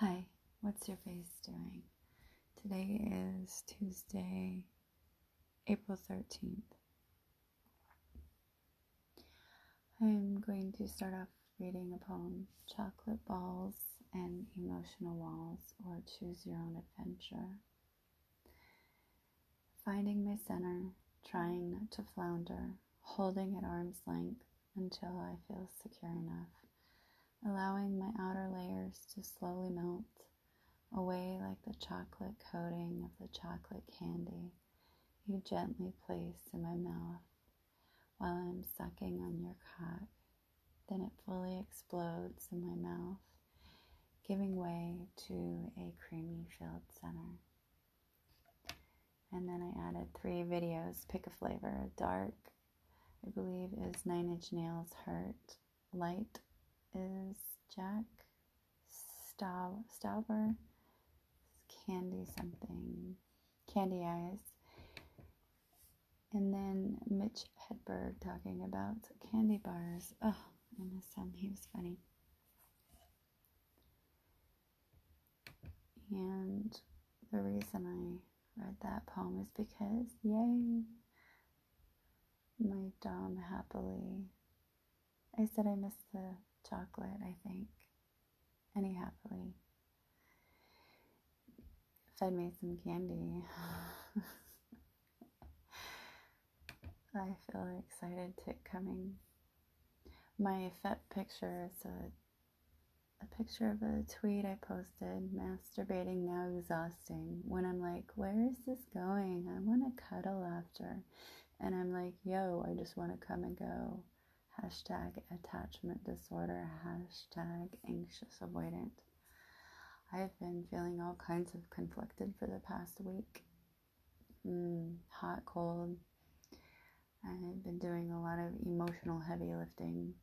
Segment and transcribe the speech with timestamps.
[0.00, 0.26] Hi,
[0.60, 1.80] what's your face doing?
[2.62, 3.00] Today
[3.40, 4.62] is Tuesday,
[5.68, 6.76] April 13th.
[9.98, 11.28] I'm going to start off
[11.58, 13.76] reading a poem, Chocolate Balls
[14.12, 17.48] and Emotional Walls, or Choose Your Own Adventure.
[19.82, 20.92] Finding my center,
[21.26, 24.44] trying not to flounder, holding at arm's length
[24.76, 26.65] until I feel secure enough
[27.46, 30.04] allowing my outer layers to slowly melt
[30.96, 34.50] away like the chocolate coating of the chocolate candy
[35.26, 37.22] you gently place in my mouth
[38.18, 40.08] while I'm sucking on your cock.
[40.88, 43.18] Then it fully explodes in my mouth,
[44.26, 44.94] giving way
[45.26, 47.40] to a creamy filled center.
[49.32, 51.08] And then I added three videos.
[51.08, 51.90] Pick a flavor.
[51.98, 52.34] Dark,
[53.26, 55.56] I believe, is Nine Inch Nails Hurt.
[55.92, 56.38] Light
[56.96, 57.36] is
[57.74, 58.04] Jack
[58.88, 60.56] Staub, Stauber.
[61.86, 63.16] Candy something.
[63.72, 64.38] Candy Eyes.
[66.32, 68.96] And then Mitch Hedberg talking about
[69.30, 70.14] candy bars.
[70.22, 70.34] Oh,
[70.80, 71.32] I miss him.
[71.36, 71.98] He was funny.
[76.10, 76.78] And
[77.32, 80.82] the reason I read that poem is because, yay,
[82.58, 84.24] my Dom happily.
[85.38, 86.36] I said I missed the
[86.68, 87.68] chocolate, I think,
[88.74, 89.54] and he happily
[92.18, 93.44] fed me some candy.
[97.14, 99.14] I feel excited to coming.
[100.38, 102.10] My FET picture is a
[103.22, 107.40] a picture of a tweet I posted, masturbating now exhausting.
[107.46, 109.48] When I'm like, where is this going?
[109.48, 111.02] I want to cuddle after.
[111.60, 114.00] And I'm like, yo, I just want to come and go
[114.62, 118.90] hashtag attachment disorder, hashtag anxious avoidant.
[120.12, 123.44] I've been feeling all kinds of conflicted for the past week.
[124.46, 125.96] Mm, hot, cold.
[127.24, 130.14] I've been doing a lot of emotional heavy lifting.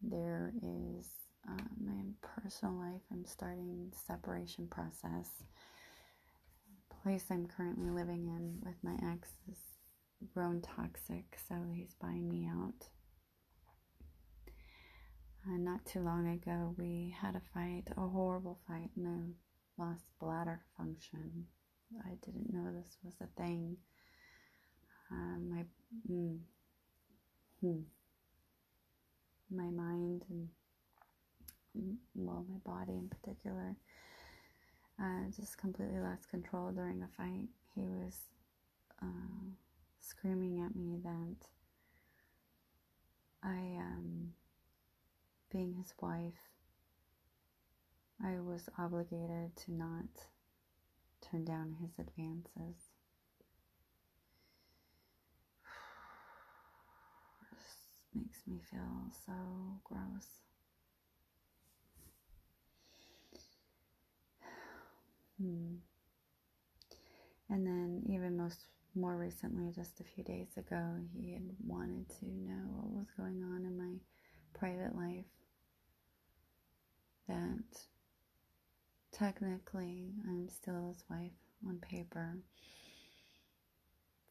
[0.00, 1.08] There is
[1.48, 3.00] uh, my personal life.
[3.12, 5.28] I'm starting separation process.
[7.02, 9.58] Place I'm currently living in with my ex is
[10.34, 12.88] grown toxic, so he's buying me out.
[15.46, 19.06] Uh, not too long ago, we had a fight, a horrible fight, and
[19.78, 21.46] I lost bladder function.
[22.04, 23.76] I didn't know this was a thing.
[25.10, 25.64] Uh, my
[26.10, 26.38] mm,
[27.60, 27.80] hmm,
[29.50, 30.48] my mind and
[31.76, 33.76] mm, well, my body in particular,
[35.00, 37.48] uh, just completely lost control during a fight.
[37.74, 38.16] He was
[39.02, 39.06] uh,
[40.00, 41.48] screaming at me that
[43.42, 44.32] I um,
[45.50, 46.34] being his wife,
[48.24, 50.04] I was obligated to not
[51.20, 52.90] turn down his advances.
[57.52, 59.32] This makes me feel so
[59.84, 60.28] gross.
[65.40, 65.76] Hmm.
[67.48, 72.26] And then, even most more recently, just a few days ago, he had wanted to
[72.26, 73.94] know what was going on in my
[74.54, 75.24] private life
[77.30, 77.80] that
[79.12, 82.38] technically I'm still his wife on paper.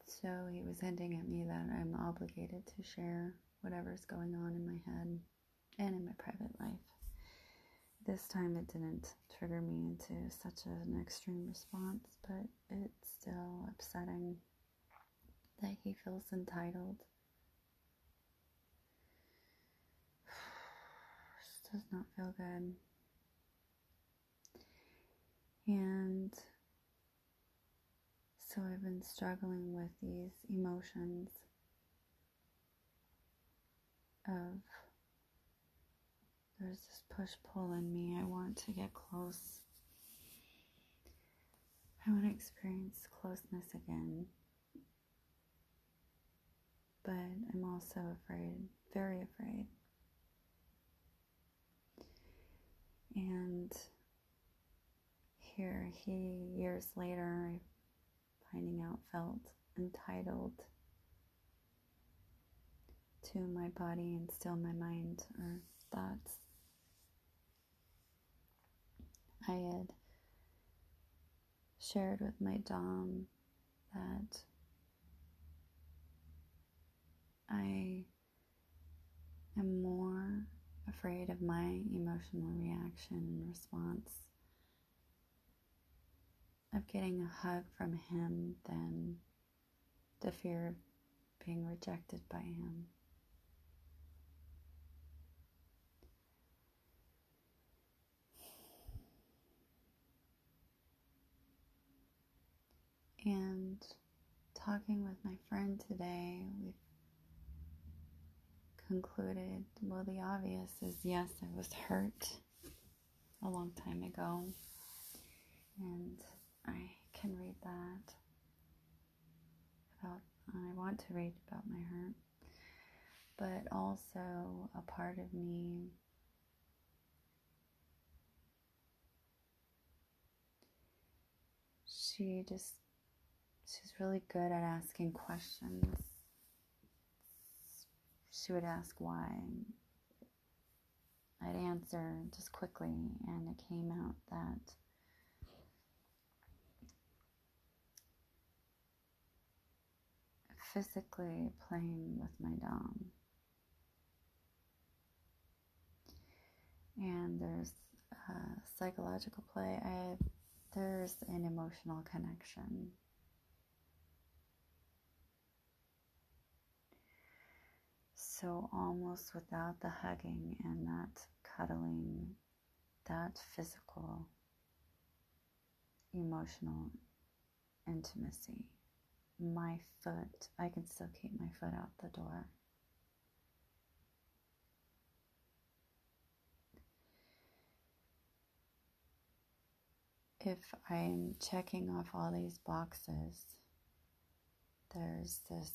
[0.06, 4.66] So he was hinting at me that I'm obligated to share whatever's going on in
[4.66, 5.18] my head
[5.78, 6.80] and in my private life.
[8.06, 14.36] This time it didn't trigger me into such an extreme response, but it's still upsetting
[15.62, 16.96] that he feels entitled.
[21.72, 22.74] This does not feel good.
[25.70, 26.34] And
[28.48, 31.30] so I've been struggling with these emotions
[34.26, 34.58] of
[36.58, 38.16] there's this push pull in me.
[38.20, 39.60] I want to get close.
[42.04, 44.26] I want to experience closeness again.
[47.04, 47.14] But
[47.54, 49.66] I'm also afraid, very afraid.
[53.14, 53.72] And
[55.60, 57.52] here he, years later,
[58.50, 59.40] finding out, felt
[59.78, 60.54] entitled
[63.30, 65.60] to my body and still my mind or
[65.92, 66.38] thoughts.
[69.46, 69.88] I had
[71.78, 73.26] shared with my Dom
[73.92, 74.38] that
[77.50, 78.04] I
[79.58, 80.46] am more
[80.88, 84.29] afraid of my emotional reaction and response
[86.80, 89.16] of getting a hug from him than
[90.20, 90.74] the fear of
[91.44, 92.86] being rejected by him.
[103.26, 103.84] And
[104.54, 106.72] talking with my friend today, we've
[108.88, 112.30] concluded well, the obvious is yes, I was hurt
[113.44, 114.46] a long time ago,
[115.78, 116.18] and
[116.66, 118.14] I can read that
[120.02, 120.20] about,
[120.54, 122.14] I want to read about my hurt,
[123.36, 125.90] but also a part of me
[132.20, 132.74] she just
[133.66, 135.96] she's really good at asking questions.
[138.30, 139.28] She would ask why.
[141.42, 142.94] I'd answer just quickly,
[143.26, 144.74] and it came out that
[150.72, 153.06] physically playing with my dom.
[156.98, 157.72] And there's
[158.28, 158.34] a
[158.78, 159.80] psychological play.
[159.82, 160.16] I
[160.74, 162.92] there's an emotional connection.
[168.14, 172.36] So, almost without the hugging and that cuddling,
[173.06, 174.28] that physical,
[176.14, 176.90] emotional
[177.86, 178.64] intimacy,
[179.40, 182.46] my foot, I can still keep my foot out the door.
[190.40, 190.58] If
[190.88, 193.44] I'm checking off all these boxes,
[194.94, 195.70] there's this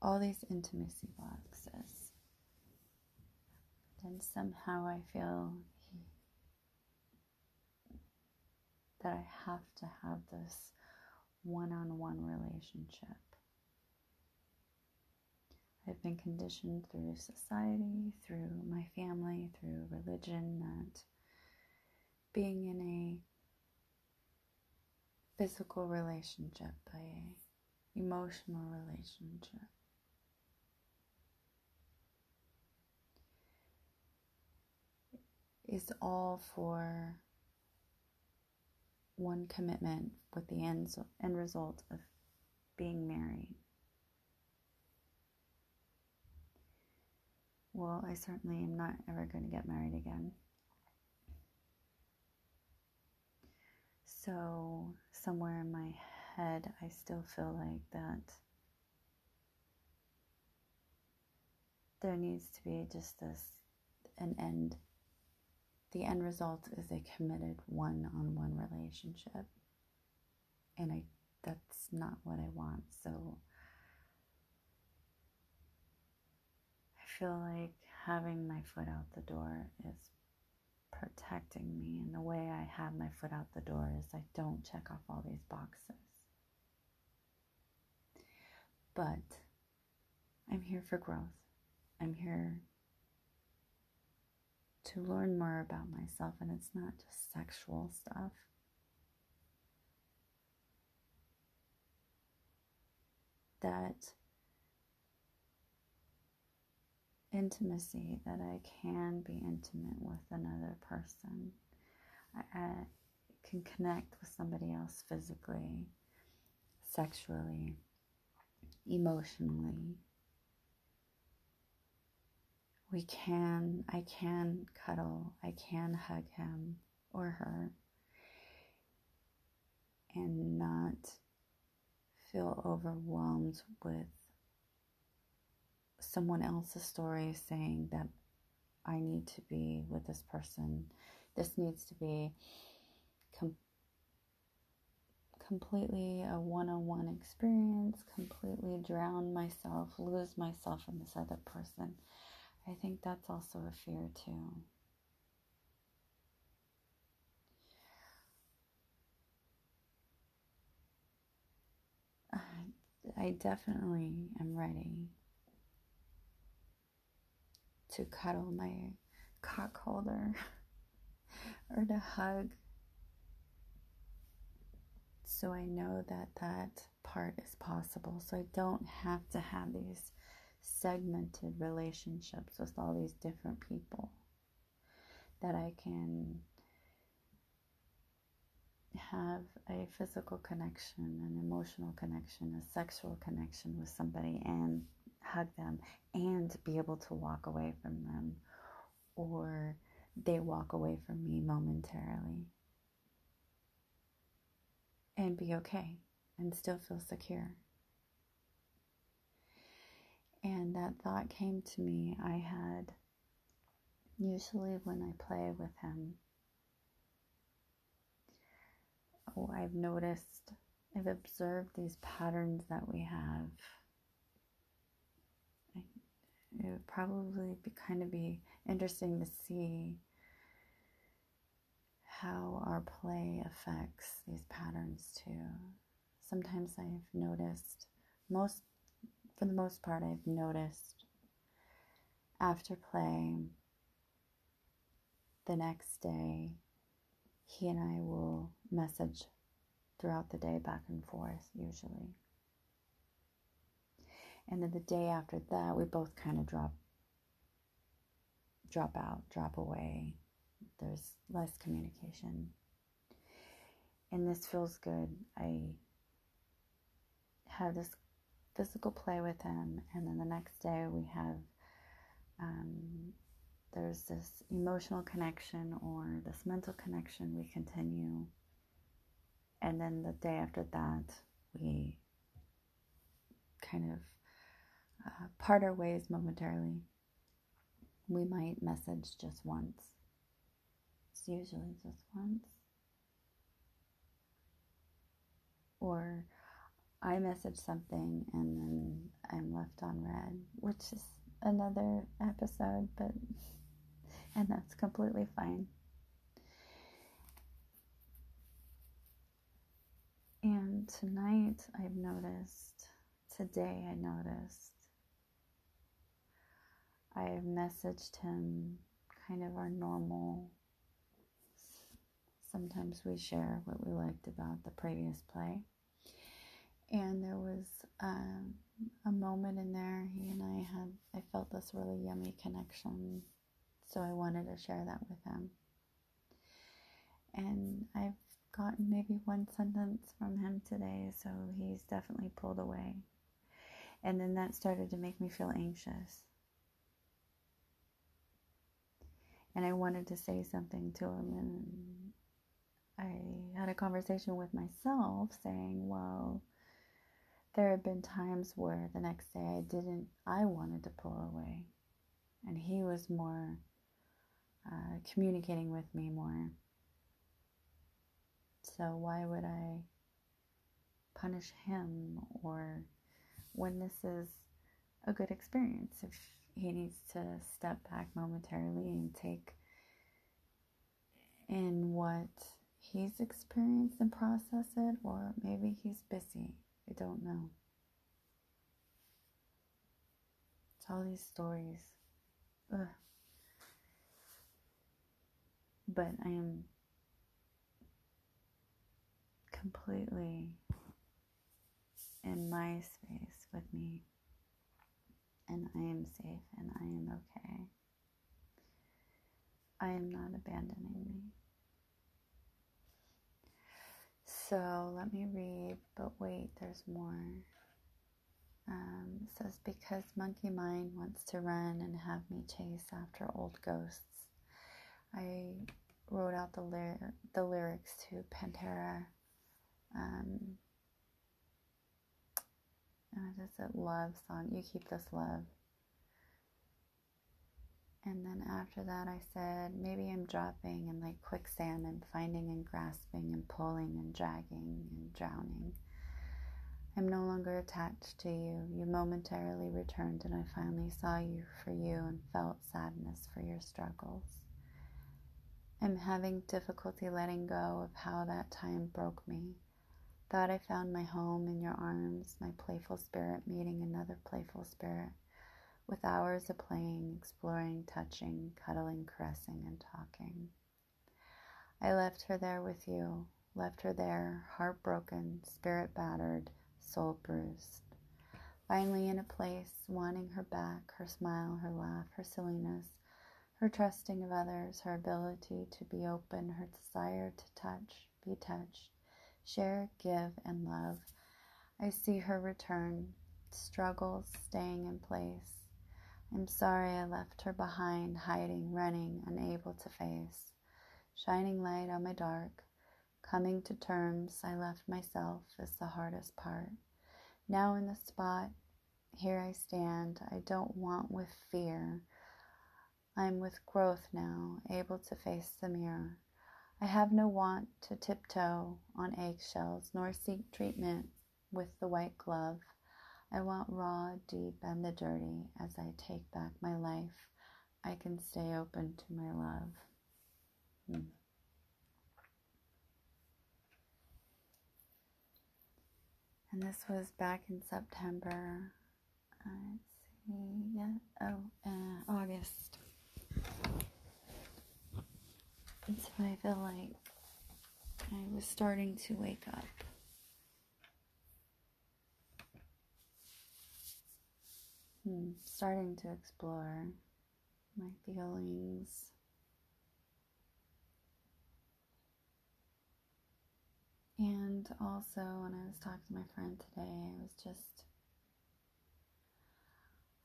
[0.00, 2.10] all these intimacy boxes.
[4.02, 5.52] Then somehow I feel
[9.02, 10.56] that I have to have this
[11.42, 13.16] one on one relationship.
[15.88, 21.00] I've been conditioned through society, through my family, through religion that
[22.32, 23.18] being in a
[25.42, 27.24] physical relationship, a
[27.96, 29.68] emotional relationship
[35.68, 37.16] is all for
[39.22, 41.98] one commitment with the end, end result of
[42.76, 43.54] being married.
[47.72, 50.32] Well, I certainly am not ever going to get married again.
[54.04, 55.94] So, somewhere in my
[56.36, 58.34] head, I still feel like that
[62.02, 63.42] there needs to be just this
[64.18, 64.76] an end
[65.92, 69.46] the end result is a committed one-on-one relationship.
[70.78, 71.02] And i
[71.44, 73.36] that's not what i want so
[76.98, 77.74] i feel like
[78.06, 79.96] having my foot out the door is
[80.92, 82.00] protecting me.
[82.00, 85.00] And the way i have my foot out the door is i don't check off
[85.08, 85.96] all these boxes.
[88.94, 89.38] But
[90.50, 91.36] i'm here for growth.
[92.00, 92.56] I'm here
[94.92, 98.32] to learn more about myself, and it's not just sexual stuff.
[103.62, 104.12] That
[107.32, 111.52] intimacy, that I can be intimate with another person.
[112.36, 112.70] I, I
[113.48, 115.86] can connect with somebody else physically,
[116.90, 117.76] sexually,
[118.86, 119.96] emotionally,
[122.92, 126.76] we can, I can cuddle, I can hug him
[127.12, 127.70] or her
[130.14, 131.14] and not
[132.30, 134.06] feel overwhelmed with
[135.98, 138.08] someone else's story saying that
[138.84, 140.84] I need to be with this person.
[141.34, 142.32] This needs to be
[143.38, 143.56] com-
[145.46, 151.94] completely a one on one experience, completely drown myself, lose myself in this other person.
[152.68, 154.54] I think that's also a fear too.
[163.16, 165.08] I definitely am ready
[167.90, 168.72] to cuddle my
[169.42, 170.32] cock holder
[171.76, 172.50] or to hug
[175.24, 178.22] so I know that that part is possible.
[178.24, 180.12] So I don't have to have these
[180.62, 184.10] segmented relationships with all these different people
[185.40, 186.40] that I can
[189.10, 194.82] have a physical connection, an emotional connection, a sexual connection with somebody and
[195.20, 195.78] hug them
[196.14, 198.36] and be able to walk away from them
[199.16, 199.76] or
[200.22, 202.46] they walk away from me momentarily
[205.16, 205.98] and be okay
[206.38, 207.50] and still feel secure.
[210.44, 212.16] And that thought came to me.
[212.22, 212.92] I had
[214.18, 216.14] usually when I play with him,
[219.36, 220.52] oh, I've noticed,
[220.96, 223.50] I've observed these patterns that we have.
[226.58, 229.96] It would probably be kind of be interesting to see
[232.04, 235.46] how our play affects these patterns too.
[236.28, 237.86] Sometimes I've noticed,
[238.30, 238.60] most
[239.42, 241.04] for the most part, I've noticed
[242.40, 243.48] after play
[245.48, 246.52] the next day,
[247.44, 249.24] he and I will message
[250.00, 252.14] throughout the day back and forth, usually.
[254.48, 256.74] And then the day after that, we both kind of drop
[258.70, 260.14] drop out, drop away.
[260.78, 262.50] There's less communication.
[264.12, 265.08] And this feels good.
[265.36, 265.72] I
[267.48, 267.90] have this
[268.56, 271.36] physical play with him, and then the next day we have
[272.40, 273.12] um,
[273.74, 278.26] there's this emotional connection or this mental connection we continue.
[279.62, 281.14] And then the day after that
[281.54, 281.96] we
[283.62, 283.98] kind of
[285.06, 286.82] uh, part our ways momentarily.
[288.08, 289.80] We might message just once.
[291.12, 292.44] It's usually just once.
[295.80, 296.24] Or
[297.02, 301.02] i message something and then i'm left on read, which is
[301.42, 303.10] another episode but
[304.34, 305.66] and that's completely fine.
[310.42, 312.86] And tonight I've noticed,
[313.36, 314.72] today I noticed,
[317.14, 318.78] I've messaged him
[319.28, 320.50] kind of our normal.
[322.50, 325.60] Sometimes we share what we liked about the previous play.
[326.92, 327.64] And there was
[328.02, 328.54] um,
[329.06, 333.22] a moment in there, he and I had, I felt this really yummy connection
[333.92, 335.50] so I wanted to share that with him.
[337.34, 338.14] And I've
[338.56, 342.96] gotten maybe one sentence from him today, so he's definitely pulled away.
[344.02, 346.22] And then that started to make me feel anxious.
[349.54, 352.12] And I wanted to say something to him, and
[352.98, 356.40] I had a conversation with myself saying, well,
[357.54, 361.64] there have been times where the next day I didn't, I wanted to pull away.
[362.46, 363.58] And he was more
[364.66, 366.50] uh, communicating with me more.
[368.62, 369.82] So, why would I
[371.14, 372.84] punish him or
[373.52, 374.28] when this is
[375.06, 375.96] a good experience?
[376.02, 376.12] If
[376.54, 379.52] he needs to step back momentarily and take
[381.48, 382.28] in what
[382.80, 386.54] he's experienced and process it, or maybe he's busy.
[386.92, 387.50] I don't know.
[390.76, 391.80] It's all these stories.
[392.72, 392.86] Ugh
[395.94, 396.64] but I am
[399.50, 400.48] completely
[402.24, 404.02] in my space with me,
[405.48, 407.68] and I am safe and I am okay.
[409.80, 411.32] I am not abandoning me.
[414.52, 417.24] So let me read, but wait, there's more.
[418.68, 424.26] Um, says, because Monkey Mind wants to run and have me chase after old ghosts.
[425.14, 425.54] I
[426.10, 429.06] wrote out the, lyr- the lyrics to Pantera.
[429.96, 430.58] Um,
[433.16, 434.50] and it's a love song.
[434.52, 435.44] You keep this love.
[438.04, 442.64] And then after that, I said, maybe I'm dropping in like quicksand and finding and
[442.64, 445.72] grasping and pulling and dragging and drowning.
[446.96, 448.68] I'm no longer attached to you.
[448.74, 453.60] You momentarily returned, and I finally saw you for you and felt sadness for your
[453.60, 454.24] struggles.
[455.80, 459.54] I'm having difficulty letting go of how that time broke me.
[460.28, 465.10] Thought I found my home in your arms, my playful spirit meeting another playful spirit,
[465.88, 470.48] with hours of playing, exploring, touching, cuddling, caressing, and talking.
[471.80, 477.82] I left her there with you, left her there, heartbroken, spirit battered, soul bruised.
[478.68, 482.86] Finally, in a place, wanting her back, her smile, her laugh, her silliness,
[483.56, 488.90] her trusting of others, her ability to be open, her desire to touch, be touched,
[489.44, 490.98] share, give, and love.
[491.80, 493.14] I see her return,
[493.50, 495.61] struggles staying in place.
[496.34, 500.52] I'm sorry I left her behind, hiding, running, unable to face.
[501.14, 502.64] Shining light on my dark,
[503.22, 506.70] coming to terms, I left myself is the hardest part.
[507.50, 508.48] Now in the spot,
[509.14, 510.20] here I stand.
[510.30, 512.00] I don't want with fear.
[513.14, 516.16] I'm with growth now, able to face the mirror.
[516.80, 521.10] I have no want to tiptoe on eggshells, nor seek treatment
[521.52, 522.60] with the white glove.
[523.34, 525.48] I want raw, deep, and the dirty.
[525.62, 527.28] As I take back my life,
[527.84, 529.70] I can stay open to my love.
[530.86, 531.06] Hmm.
[536.52, 538.72] And this was back in September.
[539.46, 539.94] Let's
[540.26, 542.78] see, yeah, oh, uh, August.
[545.86, 546.94] And so I feel like
[548.12, 549.64] I was starting to wake up.
[555.04, 556.86] Hmm, starting to explore
[557.76, 559.12] my feelings.
[564.18, 567.84] And also, when I was talking to my friend today, I was just,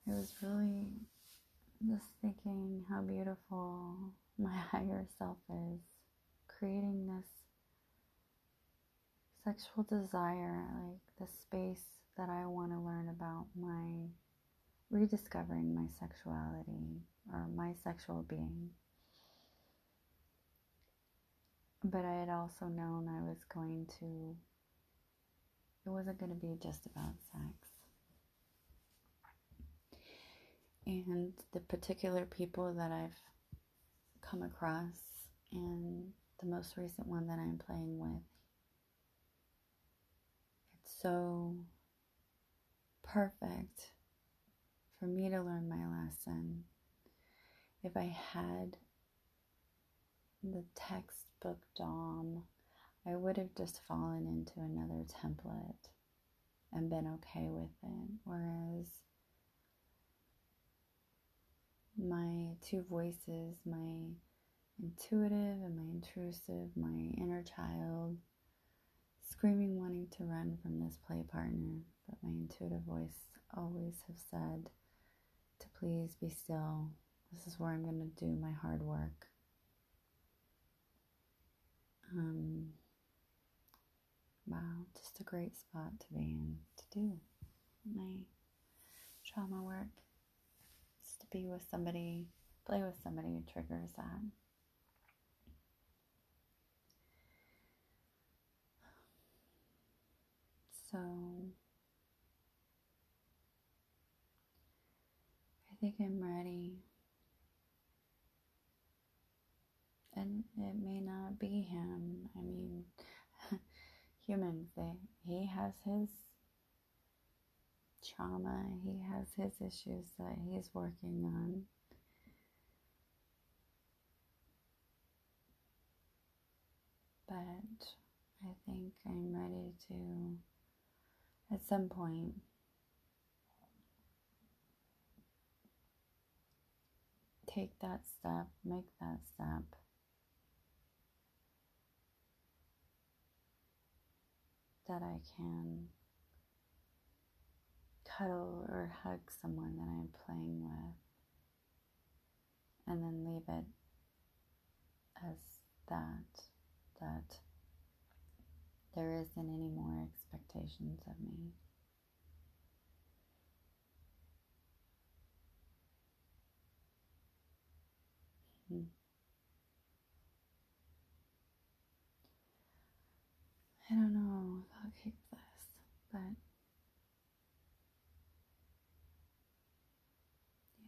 [0.08, 0.88] I was really
[1.88, 5.80] just thinking how beautiful my higher self is,
[6.48, 7.28] creating this
[9.44, 11.84] sexual desire, like the space
[12.18, 14.10] that I want to learn about my
[14.90, 17.02] rediscovering my sexuality
[17.32, 18.70] or my sexual being.
[21.84, 24.36] But I had also known I was going to,
[25.86, 27.54] it wasn't going to be just about sex.
[30.86, 33.20] And the particular people that I've
[34.22, 34.96] come across,
[35.52, 38.22] and the most recent one that I'm playing with,
[40.82, 41.56] it's so
[43.04, 43.92] perfect
[45.00, 46.64] for me to learn my lesson.
[47.84, 48.78] If I had
[50.44, 52.44] the textbook Dom,
[53.06, 55.90] I would have just fallen into another template
[56.74, 58.10] and been okay with it.
[58.24, 58.88] Whereas
[61.98, 64.16] my two voices, my
[64.82, 68.18] intuitive and my intrusive, my inner child,
[69.30, 74.70] screaming wanting to run from this play partner, but my intuitive voice always have said
[75.80, 76.90] please be still.
[77.32, 79.28] This is where I'm going to do my hard work.
[82.14, 82.70] Um,
[84.48, 87.12] wow, just a great spot to be in to do
[87.94, 88.14] my
[89.26, 89.88] trauma work.
[91.04, 92.28] Just to be with somebody,
[92.66, 94.22] play with somebody who triggers that.
[100.92, 100.98] So,
[105.80, 106.80] think I'm ready.
[110.18, 112.30] and it may not be him.
[112.36, 112.84] I mean,
[114.26, 114.94] humans, they,
[115.26, 116.10] he has his
[118.04, 121.64] trauma, he has his issues that he's working on.
[127.28, 127.36] But
[128.44, 132.34] I think I'm ready to, at some point,
[137.58, 139.64] take that step, make that step.
[144.88, 145.90] that I can
[148.06, 150.96] cuddle or hug someone that I'm playing with
[152.88, 153.66] and then leave it
[155.28, 155.36] as
[155.90, 156.24] that,
[157.02, 157.40] that
[158.96, 161.52] there isn't any more expectations of me.
[168.70, 168.82] Hmm.
[173.90, 175.40] I don't know if I'll keep this,
[176.12, 176.20] but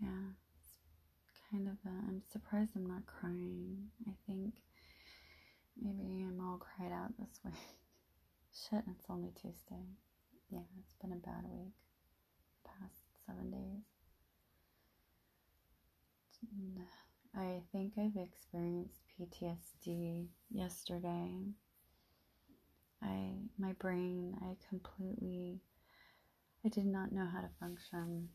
[0.01, 0.33] yeah,
[1.29, 3.89] it's kind of a, I'm surprised I'm not crying.
[4.07, 4.53] I think
[5.81, 7.53] maybe I'm all cried out this week.
[8.53, 9.85] Shit, it's only Tuesday.
[10.51, 11.73] Yeah, it's been a bad week.
[12.65, 13.85] Past seven days.
[17.35, 21.53] I think I've experienced PTSD yesterday
[23.01, 25.61] I my brain I completely
[26.65, 28.29] I did not know how to function.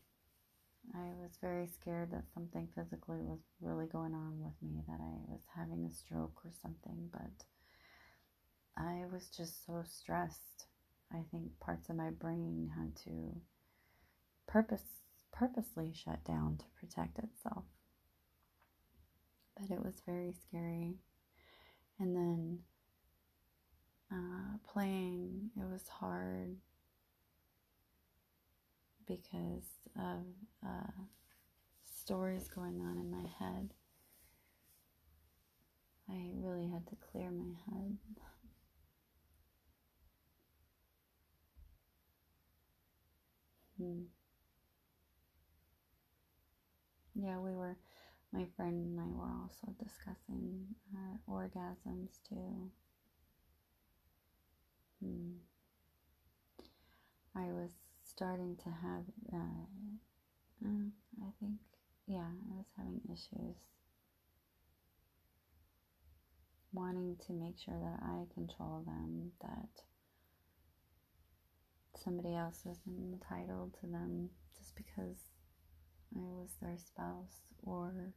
[0.93, 5.17] I was very scared that something physically was really going on with me, that I
[5.27, 7.45] was having a stroke or something, but
[8.77, 10.65] I was just so stressed.
[11.11, 13.41] I think parts of my brain had to
[14.47, 15.01] purpose
[15.31, 17.65] purposely shut down to protect itself.
[19.57, 20.95] But it was very scary.
[21.99, 22.59] And then
[24.11, 26.57] uh, playing, it was hard
[29.07, 29.63] because
[29.95, 30.25] of
[30.65, 30.91] uh,
[31.85, 33.73] stories going on in my head.
[36.09, 37.97] I really had to clear my head.
[43.77, 44.05] Hmm.
[47.15, 47.77] Yeah, we were,
[48.31, 52.71] my friend and I were also discussing our orgasms too.
[55.03, 55.33] Hmm.
[57.35, 57.71] I was
[58.03, 59.03] starting to have,
[59.33, 59.65] uh,
[60.65, 61.59] I think,
[62.07, 63.57] yeah, I was having issues.
[66.71, 69.69] Wanting to make sure that I control them, that
[72.03, 75.17] somebody else isn't entitled to them just because
[76.15, 78.13] I was their spouse or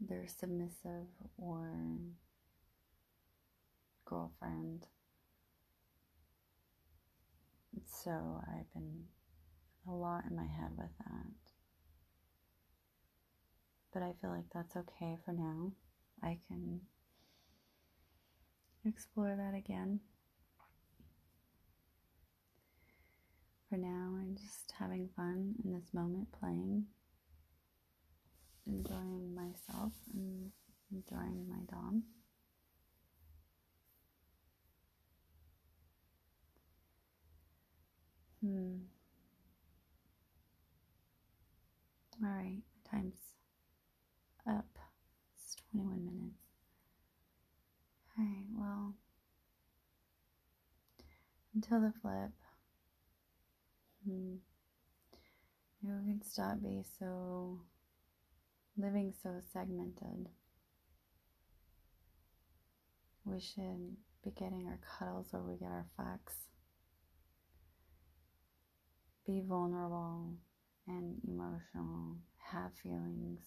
[0.00, 1.98] their submissive or
[4.04, 4.86] girlfriend.
[7.86, 9.04] So I've been
[9.88, 11.26] a lot in my head with that.
[13.92, 15.72] But I feel like that's okay for now.
[16.22, 16.80] I can
[18.84, 20.00] explore that again.
[23.68, 26.86] For now, I'm just having fun in this moment playing,
[28.66, 30.50] enjoying myself and
[30.90, 32.02] enjoying my Dom.
[38.48, 38.76] Hmm.
[42.24, 43.18] All right, time's
[44.46, 44.64] up.
[45.36, 46.40] It's 21 minutes.
[48.18, 48.94] All right, well,
[51.54, 52.30] until the flip.
[54.06, 54.36] Hmm.
[55.82, 57.60] Maybe we can stop being so
[58.78, 60.30] living so segmented.
[63.26, 66.48] We should be getting our cuddles where we get our facts.
[69.28, 70.38] Be vulnerable
[70.86, 73.40] and emotional, have feelings.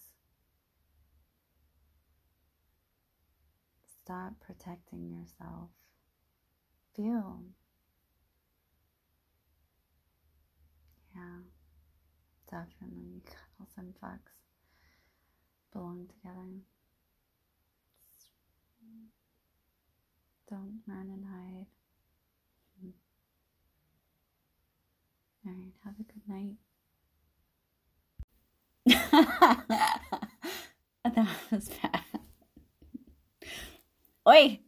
[4.04, 5.70] Stop protecting yourself.
[6.94, 7.42] Feel
[11.16, 11.40] Yeah,
[12.48, 13.22] definitely.
[13.24, 14.38] Cuddles and fucks
[15.72, 16.62] belong together.
[20.48, 21.66] Don't run and hide.
[25.44, 26.56] All right, have a good night.
[31.04, 32.04] that was bad.
[34.28, 34.60] Oi!